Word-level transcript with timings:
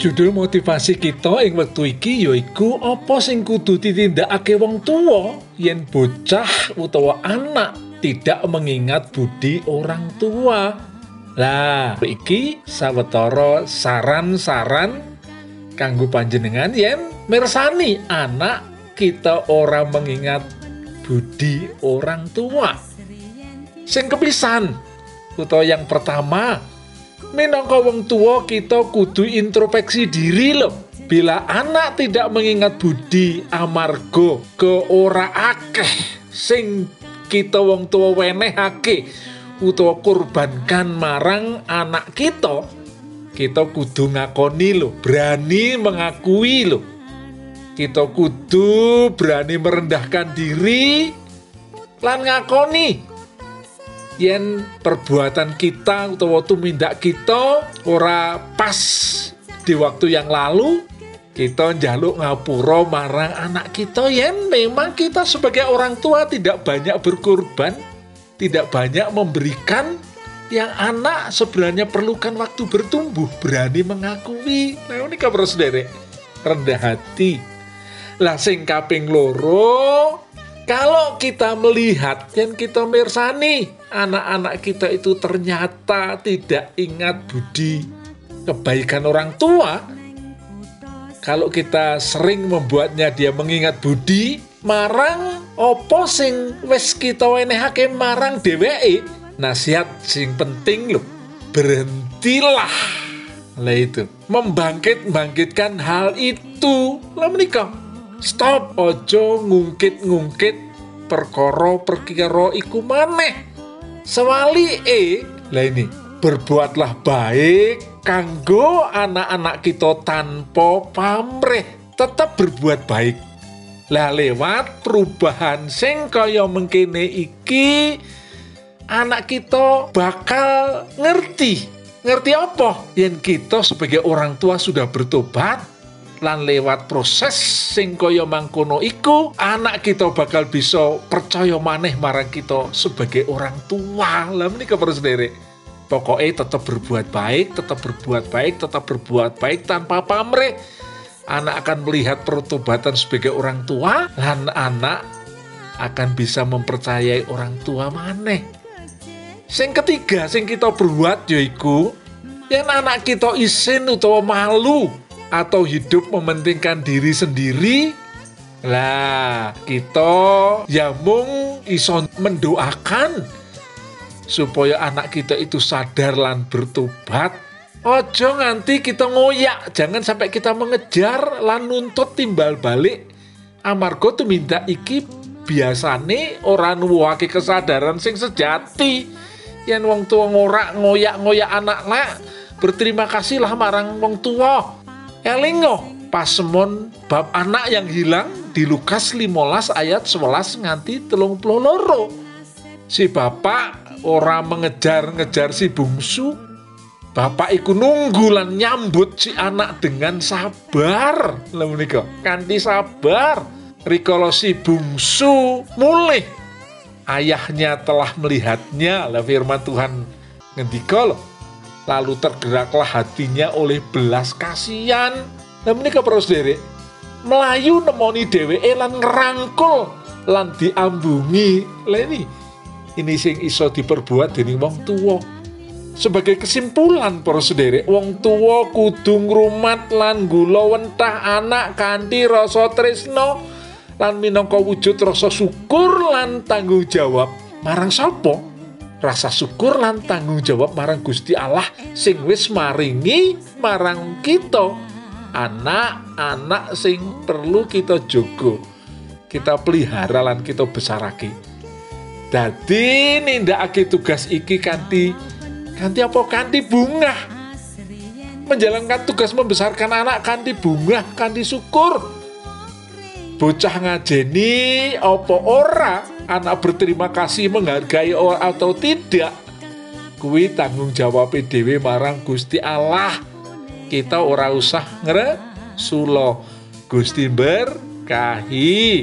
Judul 0.00 0.32
motivasi 0.32 0.96
kita 0.96 1.44
ing 1.44 1.60
wektu 1.60 1.84
iki 1.84 2.24
yaiku 2.24 2.80
apa 2.80 3.20
sing 3.20 3.44
kudu 3.44 3.76
ditindakake 3.76 4.56
wong 4.56 4.80
tuwa 4.80 5.36
yen 5.60 5.84
bocah 5.84 6.72
utawa 6.80 7.20
anak 7.20 7.76
tidak 8.00 8.40
mengingat 8.48 9.12
budi 9.12 9.60
orang 9.68 10.08
tua. 10.16 10.72
Lah, 11.36 12.00
iki 12.00 12.64
sawetara 12.64 13.68
saran-saran 13.68 15.04
kanggo 15.76 16.08
panjenengan 16.08 16.72
yen 16.72 17.12
mirsani 17.28 18.00
anak 18.08 18.64
kita 18.96 19.52
ora 19.52 19.84
mengingat 19.84 20.40
budi 21.04 21.68
orang 21.84 22.24
tua. 22.32 22.72
Sing 23.84 24.08
kepisan 24.08 24.72
utawa 25.36 25.60
yang 25.60 25.84
pertama 25.84 26.56
Minangka 27.30 27.78
wong 27.78 28.08
tua 28.10 28.42
kita 28.48 28.90
kudu 28.90 29.22
introspeksi 29.22 30.10
diri 30.10 30.56
loh. 30.56 30.90
Bila 31.10 31.46
anak 31.46 31.98
tidak 31.98 32.30
mengingat 32.30 32.78
budi 32.78 33.42
amargo 33.50 34.42
ke 34.54 34.88
ora 34.90 35.30
akeh 35.30 35.90
sing 36.30 36.86
kita 37.26 37.58
wong 37.58 37.90
tua 37.90 38.14
wenehake 38.14 39.10
utawa 39.60 40.00
kurbankan 40.00 40.88
marang 40.88 41.60
anak 41.68 42.16
kita, 42.16 42.64
kita 43.36 43.68
kudu 43.68 44.10
ngakoni 44.16 44.70
loh, 44.80 44.94
berani 44.98 45.76
mengakui 45.76 46.66
loh. 46.66 46.82
Kita 47.76 48.08
kudu 48.10 49.12
berani 49.14 49.56
merendahkan 49.56 50.32
diri 50.34 51.12
lan 52.00 52.24
ngakoni 52.24 53.09
yen 54.20 54.60
perbuatan 54.84 55.56
kita 55.56 56.12
utawa 56.12 56.44
tumindak 56.44 57.00
kita 57.00 57.64
ora 57.88 58.36
pas 58.36 58.76
di 59.64 59.72
waktu 59.72 60.12
yang 60.12 60.28
lalu 60.28 60.84
kita 61.32 61.72
njaluk 61.72 62.20
ngapura 62.20 62.84
marang 62.84 63.32
anak 63.32 63.72
kita 63.72 64.12
yen 64.12 64.52
memang 64.52 64.92
kita 64.92 65.24
sebagai 65.24 65.64
orang 65.64 65.96
tua 65.96 66.28
tidak 66.28 66.60
banyak 66.68 67.00
berkorban 67.00 67.72
tidak 68.36 68.68
banyak 68.68 69.08
memberikan 69.08 69.96
yang 70.50 70.68
anak 70.76 71.30
sebenarnya 71.30 71.86
perlukan 71.86 72.34
waktu 72.34 72.66
bertumbuh 72.66 73.30
berani 73.38 73.86
mengakui. 73.86 74.74
Nah 74.90 75.06
ini 75.06 75.14
kabar 75.14 75.46
sendiri 75.46 75.86
rendah 76.42 76.80
hati. 76.80 77.38
Lah 78.18 78.36
sing 78.36 78.66
kaping 78.66 79.06
loro 79.06 80.18
kalau 80.66 81.16
kita 81.22 81.54
melihat 81.54 82.26
dan 82.34 82.58
kita 82.58 82.84
mirsani 82.84 83.79
anak-anak 83.90 84.62
kita 84.62 84.86
itu 84.88 85.18
ternyata 85.18 86.16
tidak 86.22 86.72
ingat 86.78 87.26
budi 87.26 88.00
kebaikan 88.50 89.04
orang 89.04 89.36
tua, 89.36 89.78
kalau 91.20 91.52
kita 91.52 92.00
sering 92.00 92.48
membuatnya 92.48 93.12
dia 93.12 93.30
mengingat 93.30 93.78
budi, 93.78 94.40
marang 94.64 95.44
opo 95.54 96.08
sing 96.08 96.56
wes 96.64 96.96
kita 96.96 97.28
wenehake 97.28 97.92
marang 97.92 98.40
dheweke. 98.40 99.04
Nasihat 99.40 99.88
sing 100.04 100.36
penting 100.36 100.96
loh, 100.96 101.04
berhentilah. 101.52 102.72
Lah 103.60 103.76
itu, 103.76 104.04
membangkit-bangkitkan 104.28 105.80
hal 105.80 106.16
itu. 106.16 107.00
Lah 107.16 107.28
menikah 107.28 107.72
stop 108.20 108.76
ojo 108.76 109.40
ngungkit-ngungkit 109.44 110.56
perkara 111.08 111.80
perkara 111.80 112.52
iku 112.52 112.84
maneh 112.84 113.49
sewali 114.04 114.80
e 114.86 115.24
lah 115.50 115.64
ini 115.66 115.84
berbuatlah 116.20 117.00
baik 117.00 118.04
kanggo 118.04 118.88
anak-anak 118.88 119.64
kita 119.64 119.96
tanpa 120.04 120.84
pamrih 120.92 121.80
tetap 122.00 122.40
berbuat 122.40 122.88
baik. 122.88 123.16
Lah 123.90 124.14
lewat 124.14 124.86
perubahan 124.86 125.68
sing 125.68 126.08
kaya 126.08 126.46
mengkene 126.46 127.04
iki 127.04 127.98
anak 128.88 129.28
kita 129.28 129.90
bakal 129.92 130.86
ngerti. 130.96 131.68
Ngerti 132.00 132.32
apa? 132.32 132.80
Yang 132.96 133.14
kita 133.20 133.60
sebagai 133.60 134.00
orang 134.06 134.40
tua 134.40 134.56
sudah 134.56 134.88
bertobat 134.88 135.60
lan 136.20 136.44
lewat 136.44 136.84
proses 136.84 137.32
sing 137.72 137.96
kaya 137.96 138.28
mangkono 138.28 138.84
iku 138.84 139.32
anak 139.40 139.80
kita 139.80 140.12
bakal 140.12 140.44
bisa 140.48 141.00
percaya 141.08 141.56
maneh 141.56 141.96
marang 141.96 142.28
kita 142.28 142.68
sebagai 142.76 143.24
orang 143.32 143.56
tua. 143.64 144.28
Lah 144.28 144.48
menika 144.52 144.76
para 144.76 144.92
sendiri. 144.92 145.32
Pokoknya 145.90 146.46
tetap 146.46 146.62
berbuat 146.62 147.10
baik 147.10 147.58
tetap 147.58 147.82
berbuat 147.82 148.30
baik 148.30 148.62
tetap 148.62 148.86
berbuat 148.86 149.40
baik 149.40 149.66
tanpa 149.66 150.04
pamrih. 150.04 150.54
Anak 151.26 151.66
akan 151.66 151.88
melihat 151.88 152.22
pertobatan 152.22 152.94
sebagai 152.94 153.32
orang 153.32 153.64
tua 153.64 154.10
dan 154.14 154.50
anak 154.52 155.02
akan 155.80 156.12
bisa 156.12 156.44
mempercayai 156.44 157.26
orang 157.32 157.56
tua 157.64 157.88
maneh. 157.88 158.44
Sing 159.50 159.72
ketiga 159.72 160.28
sing 160.30 160.46
kita 160.46 160.70
berbuat 160.70 161.26
yaiku 161.26 161.96
yang 162.50 162.66
anak 162.66 163.06
kita 163.06 163.34
isin 163.38 163.88
utawa 163.88 164.22
malu 164.22 164.90
atau 165.30 165.62
hidup 165.62 166.10
mementingkan 166.10 166.82
diri 166.82 167.14
sendiri? 167.14 167.78
Lah 168.60 169.56
kita 169.64 170.12
ya 170.68 170.92
mung 170.92 171.64
iso 171.64 172.04
mendoakan 172.20 173.24
supaya 174.28 174.78
anak 174.84 175.16
kita 175.16 175.32
itu 175.34 175.56
sadar 175.56 176.14
lan 176.14 176.44
bertobat. 176.44 177.32
Ojo 177.80 178.36
nganti 178.36 178.84
kita 178.84 179.08
ngoyak 179.08 179.72
jangan 179.72 180.04
sampai 180.04 180.28
kita 180.28 180.52
mengejar 180.52 181.40
lan 181.40 181.64
nuntut 181.64 182.12
timbal 182.12 182.60
balik. 182.60 183.08
Amarga 183.64 184.20
tuh 184.20 184.28
minta 184.28 184.60
iki 184.68 185.00
biasane 185.48 186.44
orang 186.44 186.84
nuwake 186.84 187.32
kesadaran 187.32 187.96
sing 187.96 188.20
sejati. 188.20 189.08
Yang 189.64 189.82
wong 189.88 190.02
tua 190.04 190.24
ngorak 190.28 190.76
ngoyak-ngoyak 190.76 191.50
anak 191.52 191.80
lah 191.88 192.08
berterima 192.60 193.08
kasihlah 193.08 193.52
marang 193.56 193.96
wong 193.96 194.20
tua 194.20 194.79
Elingo 195.20 195.84
pasemon 196.08 196.88
bab 197.04 197.28
anak 197.36 197.68
yang 197.68 197.84
hilang 197.84 198.32
di 198.56 198.64
Lukas 198.64 199.12
15 199.12 199.76
ayat 199.76 200.08
11 200.08 200.64
nganti 200.64 200.94
telung 201.12 201.36
loro. 201.44 202.08
Si 202.88 203.04
bapak 203.06 204.00
ora 204.02 204.40
mengejar-ngejar 204.40 205.52
si 205.52 205.68
bungsu. 205.68 206.32
Bapak 207.10 207.50
iku 207.52 207.74
nunggu 207.74 208.32
lan 208.32 208.54
nyambut 208.56 209.18
si 209.20 209.34
anak 209.36 209.82
dengan 209.82 210.22
sabar. 210.22 211.36
Lah 211.52 211.66
menika, 211.68 212.06
kanthi 212.24 212.56
sabar. 212.56 213.44
Rikala 213.84 214.32
si 214.32 214.56
bungsu 214.56 215.66
mulih. 215.76 216.24
Ayahnya 217.04 217.82
telah 217.82 218.14
melihatnya, 218.14 219.10
lah 219.10 219.20
firman 219.20 219.58
Tuhan 219.66 220.06
ngendika 220.54 221.10
loh 221.10 221.29
lalu 221.90 222.14
tergeraklah 222.22 222.86
hatinya 222.86 223.50
oleh 223.58 223.82
belas 223.90 224.30
kasihan. 224.30 225.26
Nah 225.66 225.74
menika 225.74 225.98
para 225.98 226.22
sederek, 226.22 226.62
melayu 227.26 227.82
nemoni 227.82 228.30
dheweke 228.30 228.78
lan 228.78 229.02
ngerangkul 229.02 229.90
lan 230.30 230.54
diambungi. 230.54 231.66
Lah 231.90 232.06
ini 232.94 233.14
sing 233.18 233.42
iso 233.42 233.66
diperbuat 233.66 234.38
dening 234.38 234.62
wong 234.62 234.86
tua. 234.86 235.18
Sebagai 235.98 236.38
kesimpulan 236.40 237.20
para 237.20 237.42
sederek, 237.42 237.84
wong 237.90 238.22
tua 238.22 238.70
kudu 238.70 239.26
ngrumat 239.26 239.90
lan 239.90 240.30
gula 240.30 240.78
wentah 240.78 241.42
anak 241.42 241.76
kanthi 241.76 242.24
rasa 242.24 242.70
tresno 242.72 243.42
lan 244.00 244.16
minangka 244.16 244.56
wujud 244.56 244.96
rasa 244.96 245.28
syukur 245.28 246.08
lan 246.08 246.40
tanggung 246.48 246.88
jawab 246.88 247.28
marang 247.60 247.92
sapa? 247.92 248.49
Rasa 249.00 249.32
syukur 249.32 249.80
lan 249.80 250.04
tanggung 250.04 250.44
jawab 250.44 250.76
marang 250.76 251.00
Gusti 251.00 251.32
Allah 251.32 251.64
sing 251.96 252.20
wis 252.28 252.52
maringi 252.52 253.40
marang 253.58 254.20
kita 254.20 254.76
anak-anak 255.32 256.76
sing 256.76 257.24
perlu 257.24 257.64
kita 257.64 258.04
jogo 258.04 258.60
kita 259.30 259.62
pelihara 259.62 260.26
lan 260.26 260.42
kita 260.42 260.66
besarake. 260.66 261.30
Dadi 262.34 263.18
nindakake 263.22 263.86
tugas 263.86 264.26
iki 264.26 264.58
kanthi 264.58 265.14
kanthi 265.78 266.02
apa? 266.02 266.20
Kanthi 266.26 266.60
bunga 266.66 267.14
menjalankan 268.50 269.06
tugas 269.06 269.30
membesarkan 269.30 270.02
anak 270.02 270.26
kanthi 270.26 270.50
bunga 270.58 271.06
kanthi 271.14 271.46
syukur. 271.46 272.02
Bocah 273.38 273.74
ngajeni 273.80 274.98
opo 275.00 275.38
ora 275.46 276.02
anak 276.30 276.62
berterima 276.62 277.10
kasih 277.10 277.50
menghargai 277.50 278.14
or 278.14 278.38
atau 278.38 278.70
tidak 278.70 279.34
kuwi 280.22 280.54
tanggung 280.54 280.94
jawab 280.94 281.34
dhewe 281.34 281.82
marang 281.82 282.22
Gusti 282.22 282.62
Allah. 282.62 283.18
Kita 283.90 284.22
ora 284.22 284.54
usah 284.54 284.86
ngere 285.02 285.34
sulo 285.74 286.46
Gusti 286.86 287.26
berkahi 287.26 289.02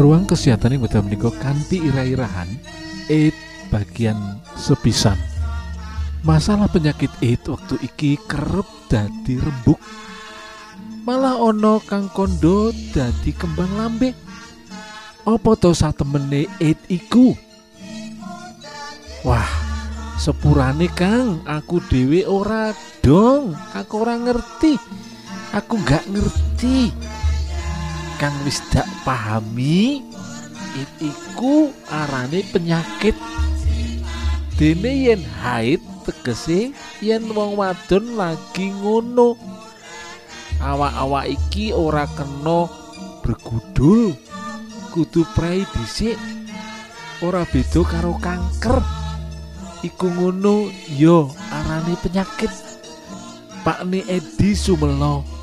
Ruang 0.00 0.24
kesehatan 0.24 0.80
yang 0.80 0.88
betul 0.88 1.04
menika 1.04 1.28
kanthi 1.28 1.76
ira-irahan 1.84 2.48
AIDS 3.12 3.36
bagian 3.68 4.16
sepisan. 4.56 5.20
Masalah 6.24 6.72
penyakit 6.72 7.12
AIDS 7.20 7.44
waktu 7.44 7.76
iki 7.84 8.16
kerep 8.24 8.64
dadi 8.88 9.36
rembuk. 9.36 9.76
Malah 11.04 11.36
ono 11.36 11.84
kang 11.84 12.08
kondo 12.16 12.72
dadi 12.96 13.36
kembang 13.36 13.76
lambe. 13.76 14.16
Apa 15.28 15.52
to 15.60 15.76
satemene 15.76 16.48
AIDS 16.56 16.80
iku? 16.88 17.36
Wah, 19.20 19.52
sepurane 20.16 20.88
Kang, 20.96 21.44
aku 21.44 21.76
dhewe 21.92 22.24
ora 22.24 22.72
dong, 23.04 23.52
aku 23.76 24.00
ora 24.00 24.16
ngerti. 24.16 24.80
Aku 25.52 25.76
gak 25.84 26.08
ngerti. 26.08 26.88
Kang 28.20 28.36
wis 28.44 28.60
dak 28.68 28.84
pahami 29.00 30.04
iku 31.00 31.72
arane 31.88 32.44
penyakit. 32.52 33.16
Dene 34.60 34.92
yen 34.92 35.24
haid 35.40 35.80
tegese 36.04 36.76
yen 37.00 37.24
wong 37.32 37.56
wadon 37.56 38.20
lagi 38.20 38.76
ngono. 38.76 39.40
Awak-awak 40.60 41.32
iki 41.32 41.72
ora 41.72 42.04
kena 42.12 42.68
bergudul 43.24 44.12
kudu 44.92 45.24
prei 45.32 45.64
dhisik. 45.72 46.20
Ora 47.24 47.48
beda 47.48 47.80
karo 47.88 48.20
kanker. 48.20 48.84
Iku 49.80 50.12
ngono 50.12 50.68
yo 50.92 51.32
arane 51.48 51.96
penyakit. 52.04 52.52
Pakne 53.64 54.04
Edi 54.12 54.52
Sumelo 54.52 55.39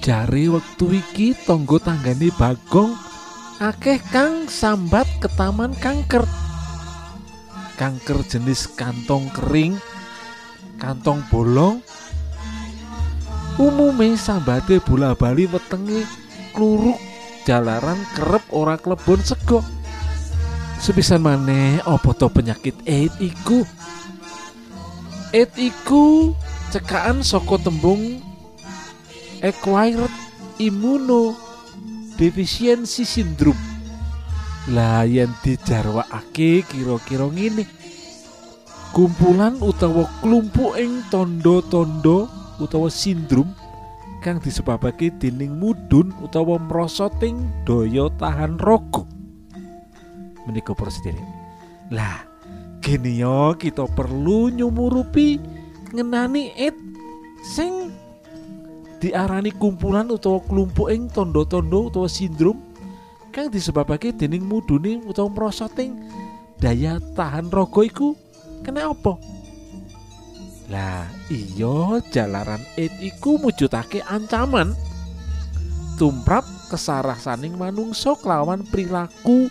jare 0.00 0.48
wektu 0.48 0.96
iki 0.96 1.36
tangga 1.44 1.76
tanggane 1.76 2.32
Bagong. 2.32 2.96
Akeh 3.60 4.00
kang 4.08 4.48
sambat 4.48 5.04
ketaman 5.20 5.76
kanker. 5.76 6.24
Kanker 7.76 8.24
jenis 8.24 8.72
kantong 8.72 9.28
kering 9.36 9.76
kantong 10.80 11.20
bolong. 11.28 11.84
Umume 13.60 14.16
sambate 14.16 14.80
bola 14.80 15.12
bali 15.12 15.44
wetenge 15.44 16.08
kluruk 16.56 16.96
jalaran 17.44 18.00
kerep 18.16 18.44
ora 18.56 18.80
klebon 18.80 19.20
sego. 19.20 19.60
Sepisan 20.80 21.20
maneh 21.20 21.76
apa 21.84 22.16
to 22.16 22.32
penyakit 22.32 22.72
AIDS 22.88 23.20
iku? 23.20 23.68
AIDS 25.36 25.52
iku 25.60 26.32
cekaan 26.72 27.20
saka 27.20 27.60
tembung 27.60 28.29
acquired 29.40 30.12
immunodeficiency 30.60 33.08
syndrome. 33.08 33.56
Lah 34.70 35.02
yen 35.08 35.32
dijarwakake 35.42 36.62
kira-kira 36.68 37.26
ngene. 37.32 37.64
Kumpulan 38.90 39.62
utawa 39.62 40.10
klumpuk 40.20 40.76
ing 40.76 41.00
tondo-tondo 41.08 42.28
utawa 42.60 42.92
sindrom 42.92 43.48
kang 44.20 44.36
disebabake 44.36 45.08
dening 45.16 45.56
mudhun 45.56 46.12
utawa 46.20 46.60
mrosoting 46.60 47.40
daya 47.64 48.12
tahan 48.20 48.60
raga 48.60 49.00
menika 50.44 50.76
para 50.76 50.92
sedherek 50.92 51.24
lah 51.88 52.28
gini 52.84 53.24
yo 53.24 53.56
kita 53.56 53.88
perlu 53.96 54.52
nyumurupi 54.52 55.40
ngenani 55.96 56.52
it 56.52 56.76
sing 57.56 57.88
diarani 59.00 59.50
kumpulan 59.56 60.12
utawa 60.12 60.44
kelompok 60.44 60.92
ing 60.92 61.08
tondo-tondo 61.08 61.88
utawa 61.88 62.06
sindrom 62.06 62.60
kang 63.32 63.48
disebabake 63.48 64.12
dening 64.12 64.44
mudune 64.44 65.00
utawa 65.08 65.32
mrosoting 65.32 65.96
daya 66.60 67.00
tahan 67.16 67.48
raga 67.48 67.80
iku 67.80 68.12
kena 68.60 68.92
apa? 68.92 69.16
Lah 70.68 71.08
iya 71.32 71.98
jalaran 72.14 72.62
it 72.78 72.92
iku 73.00 73.40
mujudake 73.40 74.04
ancaman 74.06 74.76
tumrap 75.98 76.44
kesarasaning 76.70 77.56
manungsa 77.58 78.14
kelawan 78.20 78.62
perilaku 78.68 79.50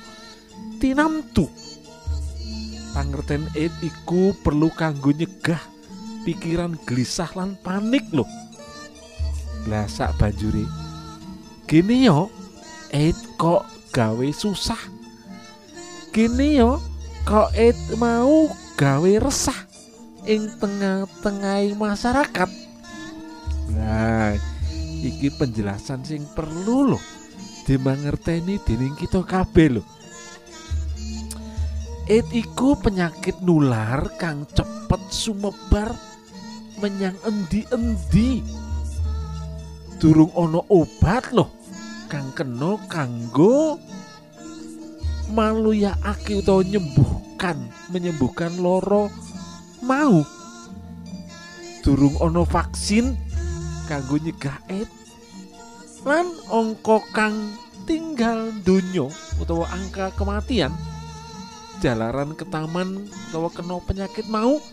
tinamtu. 0.77 1.49
Pangerten 2.95 3.49
it 3.57 3.73
iku 3.83 4.31
perlu 4.45 4.71
kanggo 4.71 5.11
nyegah 5.11 5.59
pikiran 6.23 6.77
gelisah 6.87 7.29
lan 7.35 7.57
panik 7.59 8.05
loh. 8.13 8.29
Lah 9.67 9.89
sak 9.89 10.15
banjuri 10.15 10.63
Gini 11.69 12.07
yo 12.07 12.33
it 12.89 13.17
kok 13.37 13.61
gawe 13.93 14.27
susah. 14.33 14.79
Gini 16.09 16.57
yo 16.57 16.81
kok 17.29 17.53
it 17.53 17.77
mau 18.01 18.49
gawe 18.73 19.11
resah 19.21 19.69
ing 20.25 20.49
tengah-tengah 20.57 21.77
masyarakat. 21.77 22.49
Nah, 23.69 24.33
iki 25.05 25.29
penjelasan 25.29 26.01
sing 26.01 26.25
perlu 26.33 26.89
loh 26.89 27.03
dimangerteni 27.69 28.57
dening 28.65 28.97
kita 28.97 29.21
kabeh 29.21 29.77
loh. 29.77 29.85
It 32.09 32.25
iku 32.33 32.73
penyakit 32.81 33.45
nular 33.45 34.09
kang 34.17 34.49
cepet 34.49 35.01
sumebar 35.13 35.93
menyang 36.81 37.13
endi-endi. 37.21 38.41
Durung 39.99 40.31
ono 40.31 40.63
obat 40.71 41.35
loh 41.35 41.51
kang 42.07 42.31
kena 42.31 42.79
kanggo 42.87 43.75
maluyakake 45.35 46.39
utawa 46.39 46.63
nyembuhkan 46.63 47.59
menyembuhkan 47.91 48.55
loro 48.63 49.11
mau. 49.83 50.23
Durung 51.83 52.15
ono 52.23 52.47
vaksin 52.47 53.13
kanggo 53.91 54.15
nyegah 54.23 54.57
AIDS. 54.71 54.95
Lan 56.07 56.31
angka 56.47 57.03
kang 57.11 57.35
tinggal 57.83 58.55
donya 58.63 59.11
utawa 59.35 59.67
angka 59.75 60.15
kematian 60.15 60.71
jalaran 61.83 62.35
ketaman 62.39 63.07
utawa 63.31 63.51
kena 63.51 63.79
penyakit 63.83 64.27
mau 64.31 64.63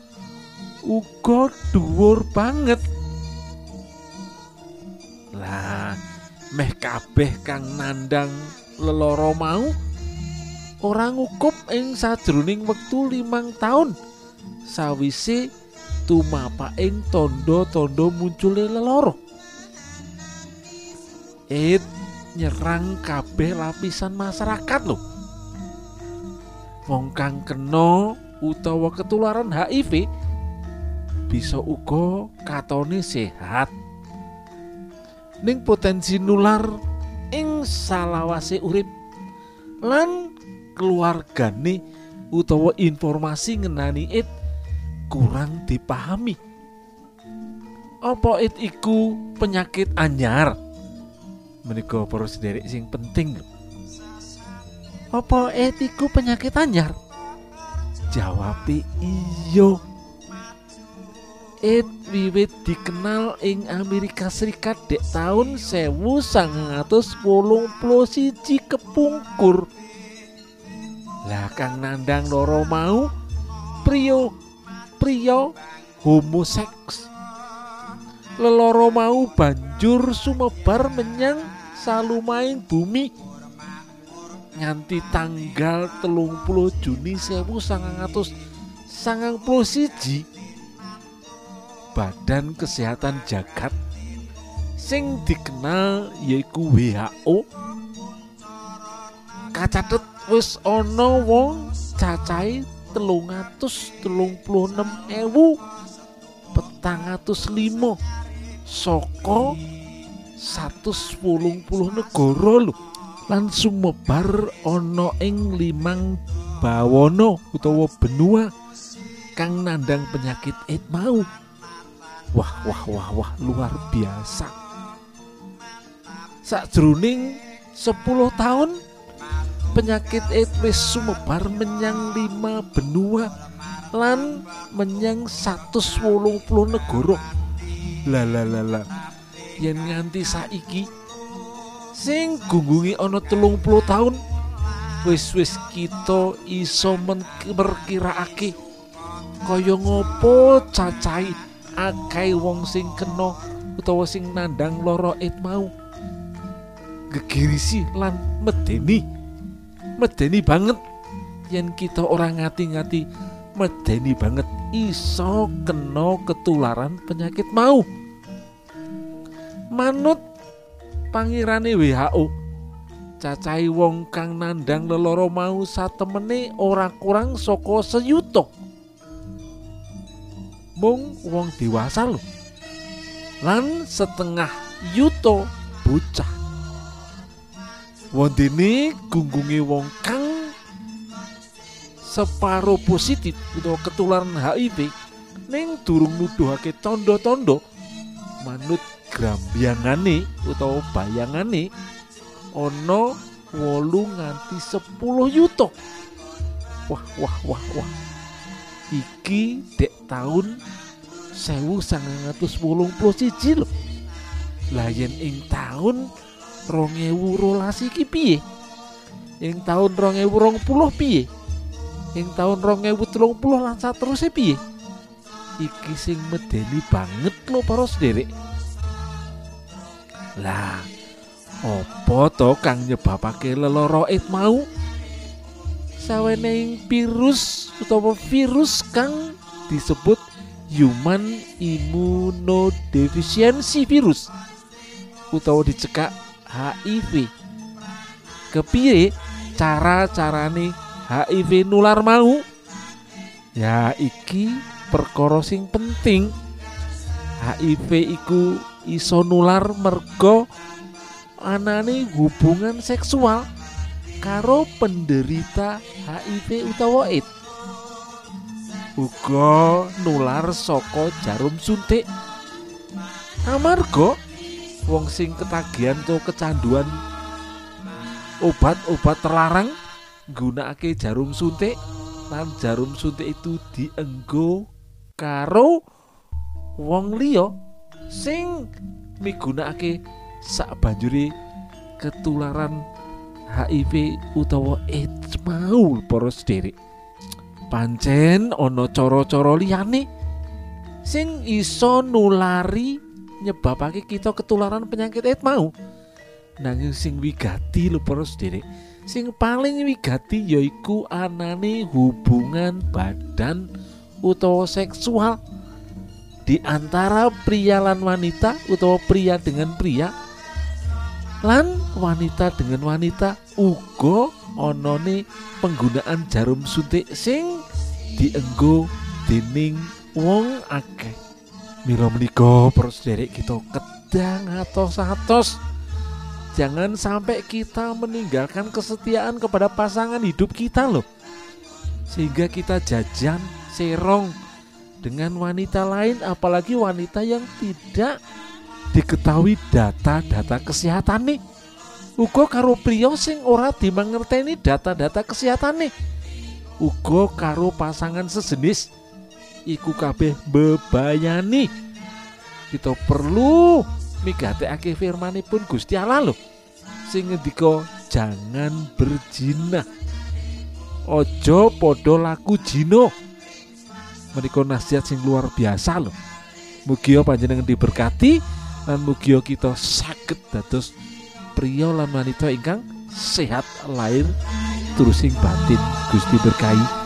uga 0.86 1.50
dhuwur 1.74 2.22
banget 2.30 2.78
meh 6.54 6.70
kabeh 6.78 7.42
kang 7.42 7.64
nandang 7.74 8.30
leloro 8.78 9.34
mau 9.34 9.66
ora 10.84 11.10
ngukup 11.10 11.54
ing 11.72 11.98
sajroning 11.98 12.62
wektu 12.68 13.10
limang 13.10 13.50
tahun 13.56 13.96
sawise 14.62 15.50
tumapaking 16.06 17.02
tondo-tondo 17.10 18.14
muncule 18.14 18.70
leloro. 18.70 19.18
It 21.50 21.82
nyerang 22.36 23.00
kabeh 23.02 23.56
lapisan 23.56 24.12
masyarakat 24.12 24.82
loh 24.84 25.16
wong 26.86 27.10
kang 27.10 27.42
kena 27.42 28.14
utawa 28.38 28.94
ketularan 28.94 29.50
HIV 29.50 30.06
bisa 31.26 31.58
uga 31.58 32.30
katone 32.46 33.02
sehat 33.02 33.66
ning 35.42 35.64
potensi 35.64 36.16
nular 36.16 36.64
ing 37.32 37.66
salawase 37.66 38.62
urip 38.62 38.86
lan 39.84 40.32
keluargane 40.76 41.82
utawa 42.32 42.72
informasi 42.76 43.64
ngenani 43.64 44.08
it 44.12 44.28
kurang 45.12 45.64
dipahami. 45.68 46.36
Apa 48.04 48.38
it 48.44 48.54
iku 48.60 49.16
penyakit 49.40 49.90
anyar? 49.98 50.54
Menika 51.66 52.06
para 52.06 52.28
sederek 52.30 52.68
sing 52.70 52.86
penting. 52.86 53.40
Lho 53.40 53.56
apa 55.14 55.54
it 55.54 55.78
iku 55.80 56.10
penyakit 56.12 56.52
anyar? 56.58 56.92
Jawabe 58.12 58.84
iya 59.00 59.70
It 61.64 61.88
wiwit 62.12 62.52
dikenal 62.68 63.40
ing 63.40 63.64
Amerika 63.72 64.28
Serikat 64.28 64.76
dek 64.92 65.00
tahun 65.08 65.56
1981 65.56 66.84
kepungkur. 68.68 69.64
Lah 71.24 71.48
kang 71.56 71.80
nandang 71.80 72.28
loro 72.28 72.62
mau? 72.68 73.08
Prio 73.86 74.34
prio 75.00 75.54
homoseks 76.02 77.06
leloro 78.36 78.92
mau 78.92 79.24
banjur 79.32 80.12
sumebar 80.12 80.92
menyang 80.92 81.40
salumaing 81.72 82.60
bumi. 82.60 83.08
Nganti 84.56 85.04
tanggal 85.12 85.88
telung 86.00 86.32
puluh 86.48 86.72
Juni 86.80 87.16
sewu 87.20 87.60
sangang 87.60 88.00
atus 88.00 88.32
sangang 88.88 89.36
puluh 89.40 89.64
siji 89.68 90.24
Badan 91.96 92.52
Kesehatan 92.52 93.24
Jagat 93.24 93.72
sing 94.76 95.16
dikenal 95.24 96.12
yaiku 96.20 96.68
WHO 96.68 97.40
kacatet 99.56 100.04
wis 100.28 100.60
ana 100.60 101.24
wong 101.24 101.72
cacahe 101.96 102.60
telung 102.92 103.32
atus 103.32 103.96
telung 104.04 104.36
puluh 104.44 104.68
enam 104.76 105.08
petang 106.52 107.00
atus 107.08 107.48
limo 107.48 107.96
soko 108.68 109.56
satus 110.36 111.16
wolung 111.24 111.64
puluh 111.64 111.88
negara 111.96 112.68
lho. 112.68 112.76
Lan 113.32 113.48
sumebar 113.48 114.52
ana 114.68 115.16
ing 115.24 115.56
limang 115.56 116.20
bawono 116.60 117.40
utawa 117.56 117.88
benua 117.96 118.52
kang 119.32 119.64
nandang 119.64 120.04
penyakit 120.12 120.54
AIDS 120.68 120.84
mau 120.92 121.24
wah 122.32 122.52
wah 122.66 122.82
wah 122.88 123.08
wah 123.12 123.30
luar 123.38 123.72
biasa. 123.92 124.48
Sakjroning 126.46 127.38
10 127.74 127.94
tahun 128.38 128.70
penyakit 129.74 130.22
AIDS 130.32 130.78
sumebar 130.78 131.46
menyang 131.50 132.14
lima 132.16 132.62
benua 132.62 133.28
lan 133.92 134.46
menyang 134.72 135.26
180 135.28 136.46
negara. 136.74 137.18
Lah 138.06 138.24
lah 138.24 138.46
lah 138.46 138.64
lah 138.64 138.84
yen 139.56 139.80
nganti 139.88 140.20
saiki 140.20 140.84
sing 141.96 142.36
gunggungi 142.44 142.92
ana 143.00 143.24
telung 143.24 143.56
puluh 143.56 143.80
tahun 143.88 144.12
wis 145.08 145.32
wis 145.32 145.56
kita 145.72 146.36
iso 146.44 147.00
merkiraake 147.00 148.52
kaya 149.48 149.74
ngopo 149.74 150.60
cacai 150.68 151.32
akeh 151.76 152.32
wong 152.32 152.64
sing 152.64 152.88
kena 152.96 153.36
utawa 153.76 154.08
sing 154.08 154.32
nandang 154.32 154.80
loro 154.80 155.12
it 155.20 155.36
mau. 155.44 155.68
Gegirisi 157.12 157.84
lan 157.94 158.16
medeni. 158.42 159.04
Medeni 160.00 160.40
banget. 160.40 160.76
Yen 161.52 161.70
kita 161.78 162.02
orang 162.02 162.42
ngati-ngati 162.42 163.06
medeni 163.54 164.12
banget 164.12 164.48
iso 164.74 165.46
kena 165.62 166.18
ketularan 166.26 166.98
penyakit 167.06 167.46
mau. 167.54 167.86
Manut 169.70 170.18
pangirane 171.14 171.78
WHO 171.78 172.46
cacai 173.16 173.72
wong 173.72 174.04
kang 174.12 174.36
nandang 174.36 174.84
leloro 174.84 175.32
mau 175.32 175.64
satemene 175.64 176.52
ora 176.60 176.92
kurang 176.92 177.40
saka 177.40 177.80
seyuto 177.80 178.52
mung 180.76 181.16
wong 181.24 181.48
dewasa 181.56 182.04
lho. 182.04 182.20
Lan 183.40 183.88
setengah 183.88 184.48
yuto 184.92 185.48
bocah. 185.84 186.28
Wondene 188.12 188.92
gunggunge 189.10 189.60
wong 189.60 189.88
kang 190.04 190.52
separo 192.00 192.80
positif 192.80 193.36
utawa 193.58 193.76
ketularan 193.84 194.32
HIV 194.36 194.88
ning 195.52 195.76
durung 195.84 196.16
nuduhake 196.16 196.72
tondo-tondo 196.80 197.60
manut 198.46 198.80
grambyangane 199.12 200.24
utawa 200.48 200.80
bayangane 200.96 201.68
ana 202.56 203.12
8 203.52 204.16
nganti 204.16 204.56
10 204.56 205.36
yuta. 205.36 205.68
Wah 206.88 207.04
wah 207.20 207.36
wah 207.44 207.64
wah 207.76 207.90
iki 208.94 209.62
dek 209.74 209.92
tahun 210.06 210.58
sewu 211.36 211.82
sangatus 211.82 212.56
wolung 212.62 212.90
puluh 212.96 213.14
siji 213.14 213.58
loh 213.58 213.70
layan 214.74 215.12
ing 215.22 215.46
tahun 215.46 216.10
rongewu 216.66 217.38
rolas 217.38 217.78
iki 217.82 218.02
piye? 218.02 218.38
Ing 219.38 219.62
tahun 219.62 219.94
rongewu 219.94 220.34
rong 220.34 220.58
puluh 220.66 220.90
piye? 220.90 221.30
Ing 222.18 222.26
tahun 222.34 222.58
rongewu 222.58 223.04
telung 223.06 223.36
puluh 223.38 223.62
lansa 223.62 223.94
terus 223.94 224.26
piye? 224.34 224.58
Iki 225.62 225.92
sing 225.94 226.18
medeni 226.28 226.82
banget 226.90 227.32
lo 227.48 227.62
para 227.62 227.86
sederek 227.88 228.28
lah 230.36 230.84
opo 231.64 232.28
to 232.28 232.52
kang 232.60 232.84
nyebabake 232.84 233.56
leloro 233.56 234.04
mau? 234.28 234.60
Sawening 235.96 236.76
virus 236.86 237.72
utawa 237.80 238.14
virus 238.28 238.82
kang 238.94 239.34
disebut 239.72 240.18
human 240.70 241.40
immunodeficiency 241.58 243.82
virus 243.88 244.30
utawa 245.34 245.66
dicekak 245.66 246.12
HIV 246.46 247.26
kepiye 248.54 249.10
cara-carane 249.56 250.70
HIV 251.06 251.68
nular 251.68 252.02
mau? 252.02 252.42
Ya 253.56 253.94
iki 253.96 254.52
perkara 254.90 255.40
sing 255.40 255.70
penting. 255.70 256.28
HIV 257.40 258.16
iku 258.16 258.58
iso 258.88 259.22
nular 259.22 259.70
merga 259.76 260.48
anane 261.38 262.08
hubungan 262.16 262.82
seksual 262.82 263.44
karo 264.20 264.68
penderita 264.80 265.80
HIV 266.08 266.72
utawa 266.72 267.08
AIDS. 267.08 267.28
Uga 268.96 269.86
nular 270.02 270.48
saka 270.56 271.12
jarum 271.24 271.54
suntik. 271.60 272.08
Amarga 273.46 274.16
wong 274.86 275.10
sing 275.10 275.34
ketagihan 275.34 275.98
tuh 276.06 276.22
kecanduan 276.22 276.86
obat-obat 278.38 279.18
terlarang 279.18 279.68
nggunakake 280.30 280.94
jarum 280.94 281.34
suntik 281.34 281.74
lan 282.30 282.46
jarum 282.62 282.94
suntik 282.94 283.34
itu 283.34 283.58
dienggo 283.74 284.70
karo 285.18 285.82
wong 286.78 287.18
liya 287.18 287.50
sing 288.06 288.70
migunakake 289.18 290.02
sak 290.44 290.70
banjuri 290.78 291.34
ketularan 291.98 292.84
HIV 293.46 294.18
utawa 294.34 294.82
AIDS 294.90 295.38
mau 295.46 296.02
para 296.10 296.30
sederek. 296.30 296.74
Pancen 297.66 298.54
ana 298.54 298.86
cara-cara 298.90 299.58
liyane 299.58 300.06
sing 301.02 301.42
iso 301.46 302.02
nulari 302.02 302.98
nyebabake 303.42 304.06
kita 304.06 304.34
ketularan 304.34 304.86
penyakit 304.90 305.22
AIDS 305.22 305.42
mau. 305.46 305.70
Nanging 306.58 306.96
sing 306.96 307.20
wigati 307.22 307.92
lho 307.92 308.02
para 308.02 308.26
sederek 308.26 308.66
sing 309.06 309.30
paling 309.30 309.86
wigati 309.86 310.42
yaiku 310.42 311.06
anane 311.06 311.86
hubungan 311.94 312.82
badan 312.90 313.70
utawa 314.20 314.66
seksual. 314.66 315.38
Di 316.46 316.62
antara 316.62 317.26
pria 317.42 317.82
lan 317.82 317.98
wanita 318.06 318.54
utawa 318.70 319.02
pria 319.10 319.34
dengan 319.34 319.74
pria 319.74 320.14
lan 321.42 321.85
wanita 321.96 322.52
dengan 322.54 322.84
wanita 322.84 323.40
uga 323.56 324.28
onone 324.56 325.24
penggunaan 325.64 326.28
jarum 326.28 326.62
suntik 326.68 327.08
sing 327.16 327.60
dienggo 328.20 328.88
dening 329.28 329.76
wong 330.12 330.60
akeh. 330.68 331.12
Mila 331.88 332.10
menika 332.10 332.68
para 332.74 332.90
sederek 332.90 333.32
kita 333.32 333.62
kedang 333.70 334.48
atos-atos 334.58 335.56
jangan 336.56 336.96
sampai 336.96 337.44
kita 337.44 337.92
meninggalkan 337.94 338.72
kesetiaan 338.72 339.36
kepada 339.36 339.68
pasangan 339.68 340.20
hidup 340.24 340.50
kita 340.56 340.88
loh. 340.88 341.04
Sehingga 342.08 342.48
kita 342.48 342.80
jajan 342.80 343.38
serong 343.70 344.32
dengan 345.04 345.36
wanita 345.36 345.84
lain 345.84 346.18
apalagi 346.24 346.74
wanita 346.74 347.20
yang 347.22 347.44
tidak 347.60 348.18
diketahui 348.90 349.60
data-data 349.68 350.56
kesehatan 350.64 351.36
nih 351.36 351.40
uga 352.16 352.44
karo 352.48 352.72
priya 352.80 353.12
sing 353.20 353.44
ora 353.44 353.70
dimangerteni 353.76 354.56
data-data 354.56 355.20
kesehatan 355.20 355.84
nih 355.84 355.92
uga 356.80 357.28
karo 357.36 357.68
pasangan 357.68 358.24
sejenis 358.24 358.88
iku 359.68 359.92
kabeh 359.92 360.32
bebayani 360.48 361.68
kita 362.72 362.96
perlu 363.04 363.84
migatekake 364.24 364.96
firmanipun 364.96 365.68
Gusti 365.68 365.92
Allah 365.92 366.32
loh 366.32 366.38
sing 367.12 367.28
ngendika 367.28 367.84
jangan 368.08 368.72
berzina 368.96 369.84
ojo 371.04 371.68
podo 371.76 372.16
laku 372.16 372.56
jino 372.64 373.12
menika 374.32 374.64
nasihat 374.64 375.04
sing 375.04 375.20
luar 375.20 375.52
biasa 375.52 376.00
loh 376.00 376.16
mugia 376.88 377.20
panjenengan 377.20 377.66
diberkati 377.66 378.40
lan 378.88 379.04
mugia 379.04 379.44
kita 379.44 379.76
saged 379.76 380.38
dados 380.48 380.96
pria 381.56 381.88
lan 381.88 382.12
wanita 382.12 382.52
ingkang 382.52 382.84
sehat 383.08 383.64
lahir 383.88 384.28
terusing 385.00 385.32
batin. 385.40 385.80
Gusti 386.12 386.36
berkahi 386.44 387.05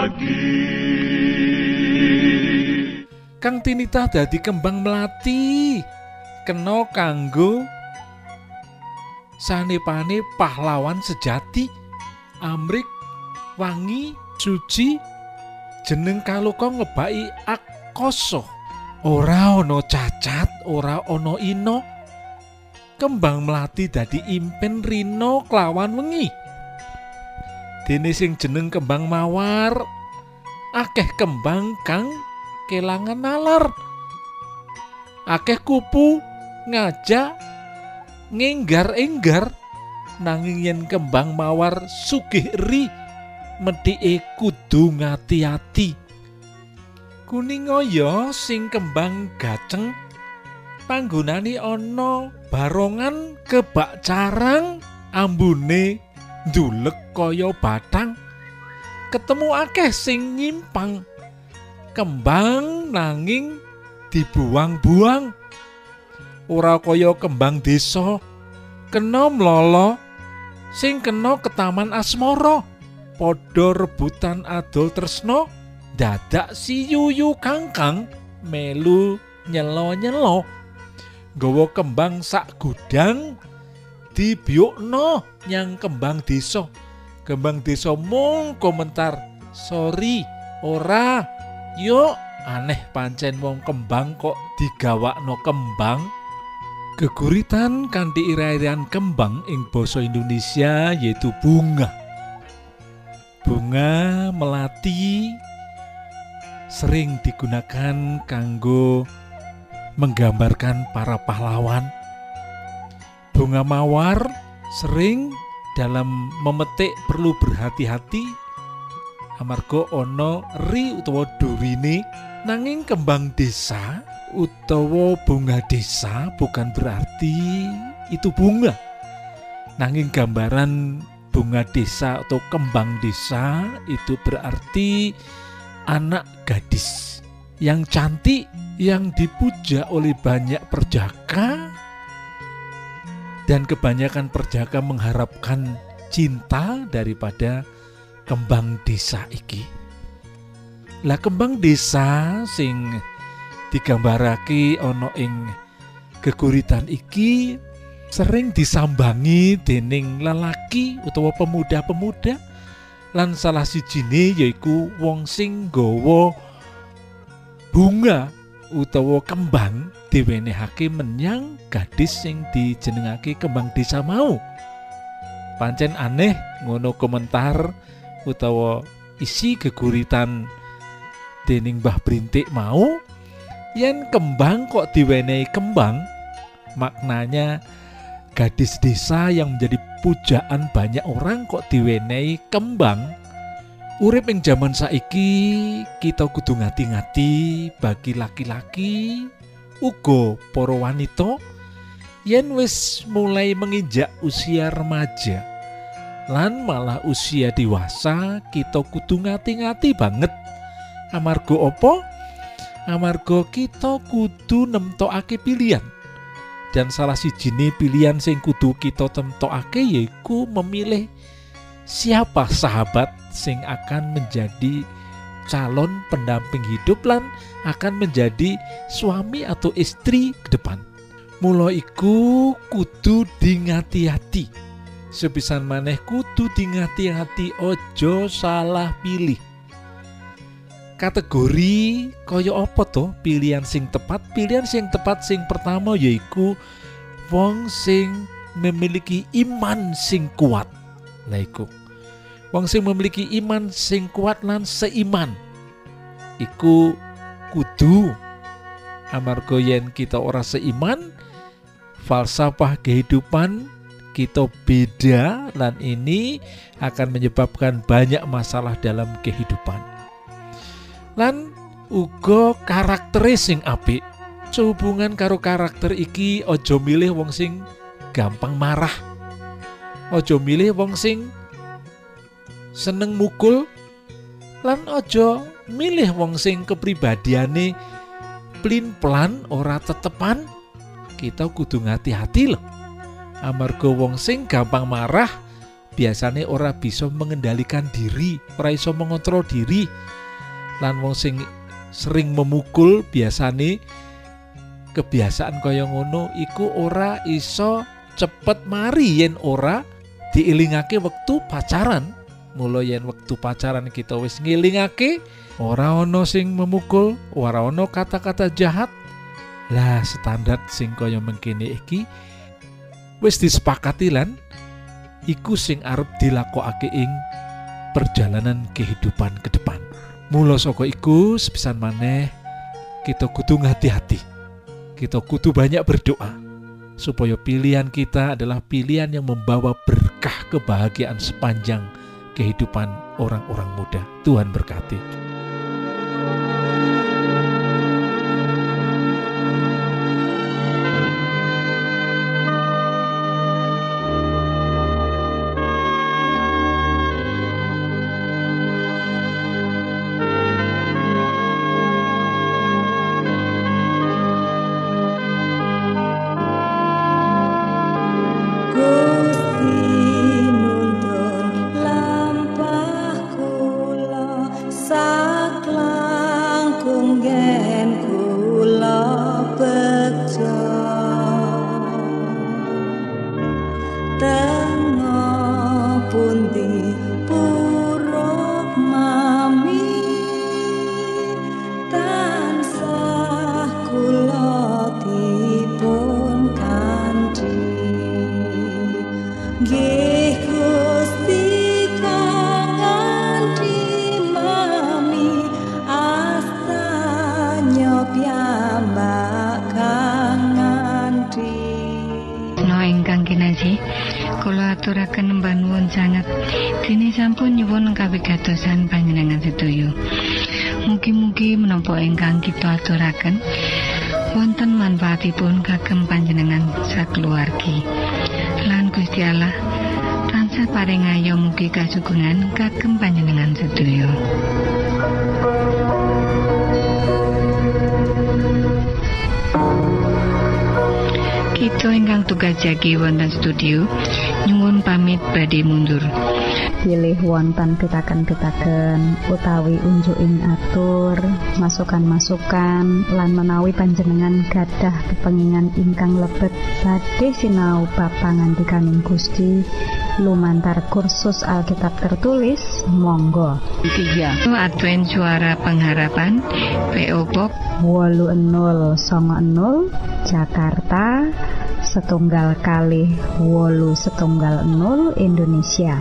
lagi. 0.00 0.36
kang 3.40 3.60
tinitah 3.60 4.08
dadi 4.08 4.40
kembang 4.40 4.80
melati. 4.80 5.80
Kena 6.40 6.88
kanggo 6.88 7.60
sanepane 9.36 10.24
pahlawan 10.40 10.96
sejati 11.04 11.68
amrik 12.40 12.88
wangi 13.60 14.16
suci 14.40 14.96
jeneng 15.84 16.24
kaluka 16.24 16.72
ngebaki 16.72 17.28
akoso 17.44 18.40
ora 19.04 19.60
ana 19.60 19.84
cacat 19.84 20.48
ora 20.64 21.04
ana 21.04 21.36
ino 21.44 21.84
kembang 22.96 23.44
melati 23.44 23.92
dadi 23.92 24.24
impen 24.32 24.80
rino 24.80 25.44
kelawan 25.44 25.92
wengi 25.92 26.32
dene 27.86 28.10
sing 28.10 28.36
jeneng 28.36 28.68
kembang 28.68 29.06
mawar. 29.06 29.76
Akeh 30.74 31.06
kembang 31.18 31.74
kang 31.82 32.06
kelangan 32.70 33.18
nalar. 33.18 33.74
Akeh 35.26 35.58
kupu 35.60 36.22
ngajak 36.70 37.34
ngenggar-enggar. 38.30 39.54
Nanging 40.20 40.60
yen 40.60 40.80
kembang 40.84 41.32
mawar 41.32 41.80
sugih 41.88 42.52
ri 42.68 42.92
medhike 43.60 44.20
kudu 44.36 44.92
ngati-ati. 45.00 45.96
Kuning 47.24 47.70
oyo 47.70 48.34
sing 48.34 48.66
kembang 48.68 49.30
gaceng 49.38 49.94
panggonane 50.90 51.54
ana 51.54 52.34
barongan 52.50 53.38
kebak 53.46 54.02
carang 54.02 54.82
ambune 55.14 56.02
ndulek 56.48 57.12
kaya 57.12 57.52
batang. 57.60 58.16
Ketemu 59.10 59.48
akeh 59.52 59.90
sing 59.90 60.38
nyimpang. 60.38 61.02
Kembang 61.92 62.94
nanging 62.94 63.58
dibuang-buang. 64.14 65.34
Ora 66.46 66.78
kaya 66.78 67.12
kembang 67.18 67.58
desa. 67.58 68.22
Kena 68.90 69.30
mlolo 69.30 69.98
sing 70.74 71.02
kena 71.02 71.38
ke 71.38 71.50
taman 71.52 71.90
asmara. 71.90 72.62
Padha 73.20 73.76
rebutan 73.76 74.48
adol 74.48 74.88
tresno 74.88 75.44
dadak 75.98 76.56
si 76.56 76.88
yuyu 76.88 77.36
kangkang 77.36 78.08
melu 78.46 79.20
nyelo-nyelo. 79.50 80.46
Nggawa 81.36 81.64
kembang 81.76 82.24
sak 82.24 82.56
gudang 82.56 83.36
dibiukno 84.14 85.22
nyang 85.46 85.78
kembang 85.78 86.22
desa. 86.24 86.66
Kembang 87.24 87.62
desa 87.62 87.94
mung 87.94 88.58
komentar 88.58 89.16
sorry 89.54 90.26
ora. 90.66 91.22
Yuk 91.78 92.14
aneh 92.44 92.80
pancen 92.90 93.38
wong 93.38 93.62
kembang 93.62 94.18
kok 94.18 94.34
digawakno 94.58 95.38
kembang. 95.46 96.02
Geguritan 97.00 97.88
kanthi 97.88 98.36
ira-irian 98.36 98.84
kembang 98.92 99.40
ing 99.48 99.64
basa 99.72 100.04
Indonesia 100.04 100.92
yaitu 100.92 101.32
bunga. 101.40 101.88
Bunga 103.40 104.28
melati 104.36 105.32
sering 106.68 107.16
digunakan 107.24 108.20
kanggo 108.28 109.08
menggambarkan 109.96 110.86
para 110.92 111.18
pahlawan 111.24 111.88
bunga 113.40 113.64
mawar 113.64 114.20
sering 114.68 115.32
dalam 115.72 116.28
memetik 116.44 116.92
perlu 117.08 117.32
berhati-hati. 117.40 118.20
Amarga 119.40 119.88
ana 119.96 120.44
ri 120.68 120.92
utawa 121.00 121.24
durine 121.40 122.04
nanging 122.44 122.84
kembang 122.84 123.32
desa 123.32 124.04
utawa 124.36 125.16
bunga 125.24 125.56
desa 125.72 126.28
bukan 126.36 126.68
berarti 126.76 127.64
itu 128.12 128.28
bunga. 128.36 128.76
Nanging 129.80 130.12
gambaran 130.12 131.00
bunga 131.32 131.64
desa 131.72 132.20
atau 132.20 132.44
kembang 132.52 133.00
desa 133.00 133.64
itu 133.88 134.20
berarti 134.20 135.16
anak 135.88 136.28
gadis 136.44 137.24
yang 137.56 137.88
cantik 137.88 138.44
yang 138.76 139.08
dipuja 139.16 139.88
oleh 139.88 140.12
banyak 140.20 140.60
perjaka 140.68 141.79
dan 143.50 143.66
kebanyakan 143.66 144.30
perjaka 144.30 144.78
mengharapkan 144.78 145.74
cinta 146.06 146.86
daripada 146.86 147.66
kembang 148.22 148.78
desa 148.86 149.26
iki. 149.26 149.66
Lah 151.02 151.18
kembang 151.18 151.58
desa 151.58 152.46
sing 152.46 152.94
digambarake 153.74 154.78
ana 154.78 155.10
ing 155.18 155.50
geguritan 156.22 156.86
iki 156.86 157.58
sering 158.14 158.54
disambangi 158.54 159.58
dening 159.58 160.22
lelaki 160.22 161.02
utawa 161.02 161.34
pemuda-pemuda 161.34 162.38
lan 163.18 163.34
salah 163.34 163.66
sijine 163.66 164.30
yaiku 164.30 164.94
wong 165.02 165.26
sing 165.26 165.66
nggawa 165.66 166.30
bunga 167.74 168.30
utawa 168.70 169.18
kembang 169.22 169.90
diwenehake 170.10 170.90
menyang 170.90 171.58
gadis 171.70 172.22
sing 172.22 172.46
dijenengake 172.54 173.34
kembang 173.38 173.70
desa 173.74 174.02
mau. 174.02 174.38
Pancen 175.60 175.92
aneh 175.98 176.34
ngono 176.64 176.96
komentar 176.96 177.74
utawa 178.24 178.80
isi 179.20 179.54
geguritan 179.60 180.48
dening 181.44 181.84
Mbah 181.84 182.00
Brintik 182.00 182.48
mau 182.54 182.96
yen 183.76 184.08
kembang 184.08 184.66
kok 184.72 184.90
diwenehi 184.96 185.46
kembang 185.52 186.00
maknanya 186.74 187.60
gadis 188.34 188.78
desa 188.80 189.28
yang 189.28 189.56
menjadi 189.56 189.78
pujaan 190.00 190.70
banyak 190.72 191.04
orang 191.04 191.44
kok 191.46 191.66
diwenehi 191.68 192.40
kembang 192.48 193.12
urip 194.00 194.32
ing 194.32 194.40
jaman 194.40 194.72
saiki 194.72 195.28
kita 196.00 196.24
kudu 196.32 196.56
ngati-ngati 196.56 197.68
bagi 197.84 198.16
laki-laki 198.16 199.28
uga 199.84 200.40
para 200.56 200.72
wanita 200.72 201.36
yen 202.24 202.48
wis 202.56 203.04
mulai 203.04 203.52
menginjak 203.52 204.08
usia 204.24 204.72
remaja 204.72 205.44
lan 206.32 206.64
malah 206.64 207.04
usia 207.04 207.52
dewasa 207.52 208.40
kita 208.48 208.86
kudu 208.86 209.20
ngati-ngati 209.26 209.92
banget. 209.98 210.30
Amarga 211.10 211.58
apa? 211.58 212.06
Amarga 212.86 213.42
kita 213.50 213.98
kudu 214.06 214.70
nemtokake 214.70 215.42
pilihan. 215.42 215.82
Dan 216.70 216.86
salah 216.86 217.18
sijine 217.18 217.74
pilihan 217.82 218.22
sing 218.22 218.38
kudu 218.38 218.78
kita 218.78 219.10
temtokake 219.10 219.82
yaiku 219.82 220.46
memilih 220.46 221.10
siapa 221.82 222.46
sahabat 222.46 223.10
sing 223.32 223.58
akan 223.66 224.14
menjadi 224.14 224.84
calon 225.50 225.90
pendamping 226.12 226.62
hidup 226.62 227.02
lan 227.02 227.26
akan 227.66 227.98
menjadi 227.98 228.54
suami 228.86 229.42
atau 229.42 229.74
istri 229.74 230.30
ke 230.46 230.54
depan. 230.54 230.78
Mula 231.40 231.72
iku 231.72 232.52
kudu 232.68 233.24
dingati-hati. 233.40 234.46
Sepisan 235.10 235.66
maneh 235.66 235.98
kudu 236.06 236.52
dingati-hati 236.54 237.56
ojo 237.58 238.28
salah 238.30 238.94
pilih. 239.00 239.40
Kategori 241.00 242.12
kaya 242.28 242.52
apa 242.52 242.84
to? 242.84 243.16
Pilihan 243.24 243.64
sing 243.64 243.88
tepat. 243.88 244.20
Pilihan 244.36 244.68
sing 244.68 244.92
tepat 244.92 245.24
sing 245.24 245.40
pertama 245.48 245.96
yaiku 245.96 246.52
wong 247.32 247.72
sing 247.72 248.28
memiliki 248.52 249.24
iman 249.32 249.96
sing 249.96 250.28
kuat. 250.36 250.68
Iku 251.30 251.79
wong 252.50 252.66
sing 252.66 252.82
memiliki 252.86 253.26
iman 253.42 253.70
sing 253.70 254.10
kuat 254.10 254.42
lan 254.46 254.66
seiman 254.66 255.34
iku 256.38 256.94
kudu 257.54 258.10
amarga 259.10 259.58
yen 259.58 259.90
kita 259.90 260.18
ora 260.18 260.42
seiman 260.42 261.10
falsafah 262.06 262.78
kehidupan 262.80 263.68
kita 264.10 264.50
beda 264.66 265.54
dan 265.54 265.74
ini 265.78 266.42
akan 266.82 267.14
menyebabkan 267.14 267.80
banyak 267.86 268.20
masalah 268.26 268.74
dalam 268.82 269.06
kehidupan. 269.22 269.78
Lan 271.14 271.54
uga 271.88 272.52
karakter 272.66 273.24
sing 273.38 273.62
apik. 273.64 274.02
Sehubungan 274.50 275.14
karo 275.14 275.38
karakter 275.38 275.94
iki 275.94 276.42
ojo 276.42 276.82
milih 276.82 277.14
wong 277.14 277.30
sing 277.30 277.62
gampang 278.10 278.58
marah. 278.58 278.92
Ojo 280.10 280.42
milih 280.42 280.74
wong 280.74 280.98
sing 280.98 281.30
seneng 282.70 283.14
mukul 283.18 283.66
lan 284.66 284.80
ojo 284.86 285.44
milih 285.70 286.12
wong 286.14 286.36
sing 286.36 286.62
kepribadiane 286.66 287.72
plin 288.60 288.92
plan 289.00 289.42
ora 289.48 289.80
tetepan 289.80 290.44
kita 291.16 291.48
kudu 291.50 291.80
ngati-hati 291.84 292.52
loh 292.52 292.62
amarga 293.40 293.88
wong 293.88 294.20
sing 294.20 294.44
gampang 294.44 294.84
marah 294.84 295.28
biasanya 295.98 296.46
ora 296.46 296.72
bisa 296.76 297.08
mengendalikan 297.10 297.88
diri 297.90 298.40
ora 298.56 298.72
iso 298.72 298.94
mengontrol 298.94 299.44
diri. 299.44 299.84
Lan 300.80 301.04
wong 301.04 301.12
sing 301.12 301.36
sering 301.92 302.32
memukul 302.32 303.04
biasane 303.10 303.82
kebiasaan 304.96 305.60
kaya 305.60 305.84
ngono 305.84 306.32
iku 306.38 306.72
ora 306.72 307.20
iso 307.28 307.84
cepet 308.16 308.64
mari 308.66 309.22
yen 309.22 309.36
ora 309.44 309.84
diilingake 310.32 310.98
wektu 310.98 311.42
pacaran 311.50 312.14
mula 312.58 312.82
yen 312.82 313.06
wektu 313.06 313.38
pacaran 313.38 313.86
kita 313.90 314.18
wis 314.18 314.42
ngilingake 314.42 315.22
ora 315.60 315.94
ana 316.02 316.26
sing 316.26 316.54
memukul 316.54 317.14
ora 317.34 317.62
ana 317.62 317.86
kata-kata 317.86 318.50
jahat. 318.54 318.90
Lah 319.70 320.02
standar 320.02 320.58
sing 320.66 320.90
kaya 320.98 321.22
mengkene 321.22 321.78
iki 321.78 322.02
wis 323.22 323.38
disepakati 323.38 324.10
lan 324.10 324.34
iku 325.30 325.54
sing 325.54 325.78
arep 325.86 326.08
dilakokake 326.18 326.90
ing 326.90 327.10
perjalanan 327.94 328.66
kehidupan 328.74 329.30
ke 329.46 329.54
depan. 329.54 329.78
Mula 330.30 330.58
saka 330.58 330.86
iku 330.86 331.38
sepisan 331.38 331.78
maneh 331.78 332.30
kita 333.02 333.26
kudu 333.32 333.58
hati-hati 333.58 334.20
kita 335.00 335.16
kudu 335.24 335.56
banyak 335.56 335.80
berdoa 335.80 336.36
supaya 337.00 337.32
pilihan 337.40 337.88
kita 337.88 338.36
adalah 338.36 338.60
pilihan 338.60 339.08
yang 339.08 339.24
membawa 339.24 339.72
berkah 339.88 340.44
kebahagiaan 340.52 341.16
sepanjang 341.16 341.80
kehidupan 342.34 342.88
orang-orang 343.18 343.70
muda. 343.76 344.02
Tuhan 344.22 344.50
berkati. 344.54 344.98
Tansah 430.80 430.96
paring 430.96 431.04
ayo 431.12 431.36
mugi 431.36 431.68
kasugengan 431.68 432.56
kagem 432.56 432.96
panjenengan 432.96 433.52
sedaya. 433.52 434.08
Kita 441.52 441.92
ingkang 441.92 442.24
tugas 442.24 442.56
jagi 442.64 442.96
wonten 442.96 443.28
studio 443.28 443.84
nyuwun 444.48 444.80
pamit 444.80 445.20
badhe 445.36 445.60
mundur. 445.60 446.00
pilih 446.80 447.20
wonten 447.20 447.76
pitaken-pitaken 447.76 449.28
utawi 449.28 449.76
unjuking 449.84 450.40
atur 450.40 451.20
masukan-masukan 451.60 453.04
lan 453.12 453.30
menawi 453.36 453.68
panjenengan 453.76 454.40
gadah 454.48 454.96
kepengingan 455.12 455.68
ingkang 455.76 456.16
lebet 456.16 456.48
badhe 456.80 457.36
sinau 457.36 457.84
bab 457.92 458.08
pangantikaning 458.24 459.04
Gusti 459.04 459.60
lumantar 460.20 460.84
kursus 460.92 461.40
Alkitab 461.40 461.96
tertulis 461.96 462.84
monggo. 462.92 463.56
Advent 464.52 465.08
Suara 465.08 465.56
Pengharapan 465.56 466.44
PO 466.92 467.24
Box 467.32 467.56
8090 467.80 469.88
Jakarta 470.28 471.24
setunggal 471.80 472.60
kali 472.60 473.16
wolu 473.40 473.96
setunggal 473.96 474.68
0 474.68 475.16
Indonesia. 475.16 475.96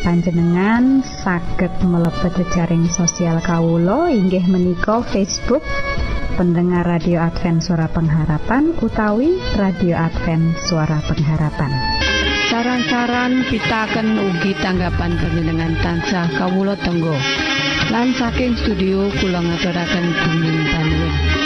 Panjenengan 0.00 1.04
saged 1.04 1.84
mlebet 1.84 2.32
jejaring 2.32 2.88
sosial 2.88 3.44
kawulo 3.44 4.08
inggih 4.08 4.48
menika 4.48 5.04
Facebook 5.04 5.60
pendengar 6.40 6.88
radio 6.88 7.20
Advent 7.20 7.60
suara 7.60 7.84
pengharapan 7.92 8.72
utawi 8.80 9.36
radio 9.60 10.00
Advent 10.00 10.56
suara 10.64 10.96
pengharapan 11.04 11.99
saran-saran 12.60 13.48
pitaken 13.48 14.20
ugi 14.20 14.52
tanggapan 14.60 15.16
panjenengan 15.16 15.72
tansah 15.80 16.28
kawula 16.36 16.76
tenggo. 16.76 17.16
Lan 17.88 18.12
saking 18.12 18.52
studio 18.52 19.08
kula 19.16 19.40
ngaturaken 19.40 20.04
bumi 20.12 20.52
panuwun 20.68 21.39